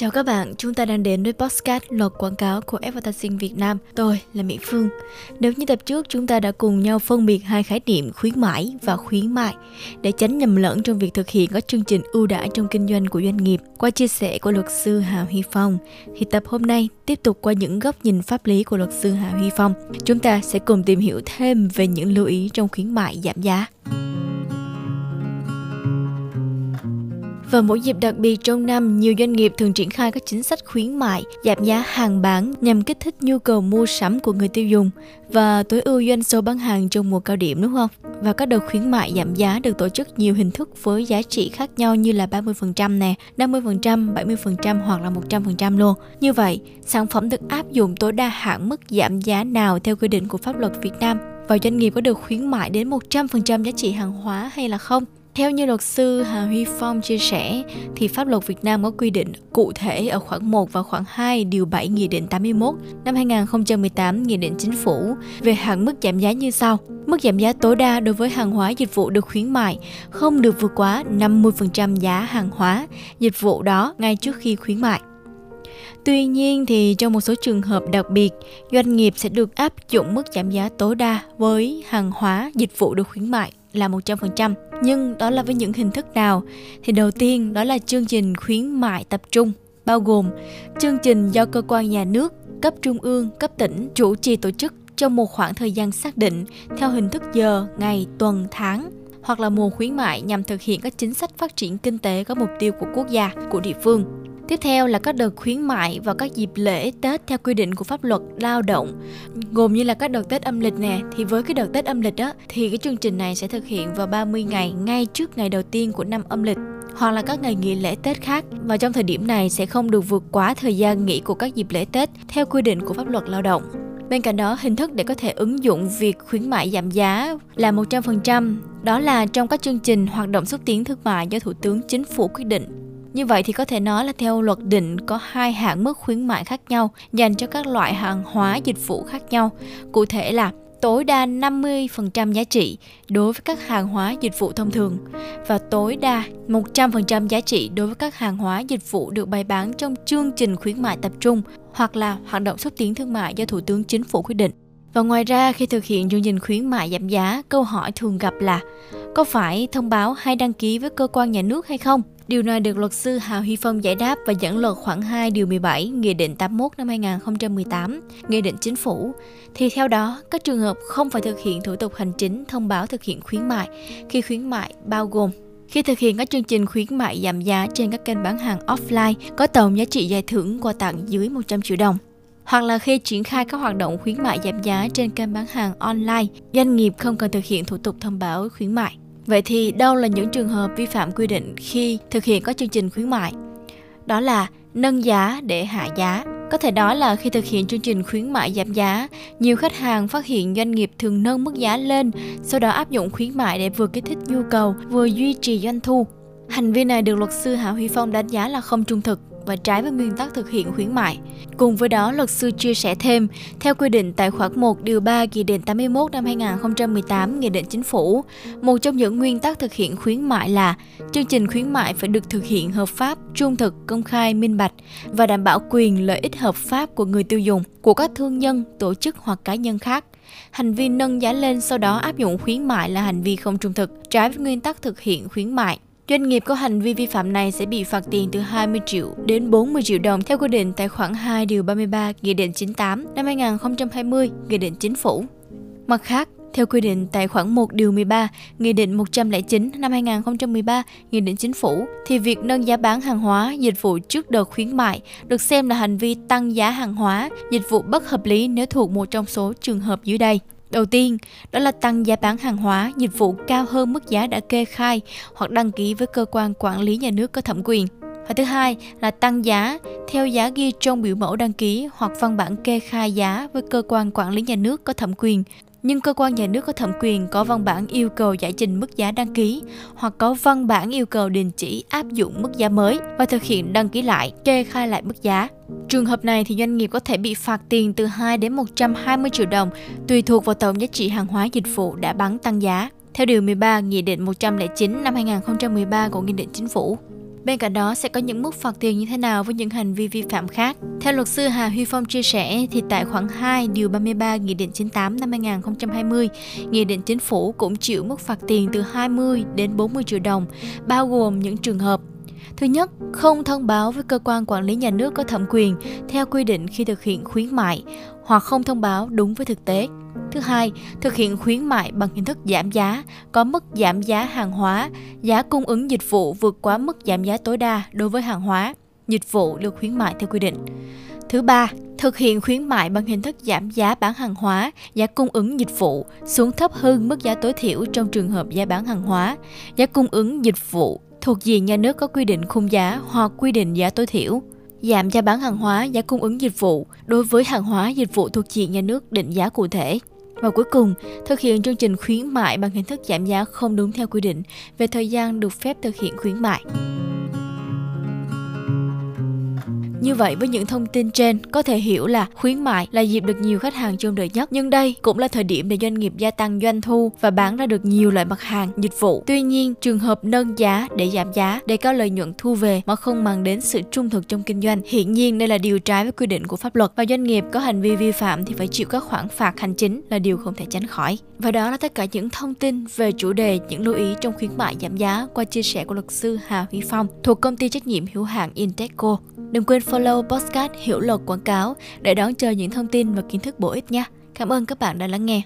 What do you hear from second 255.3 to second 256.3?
xem là hành vi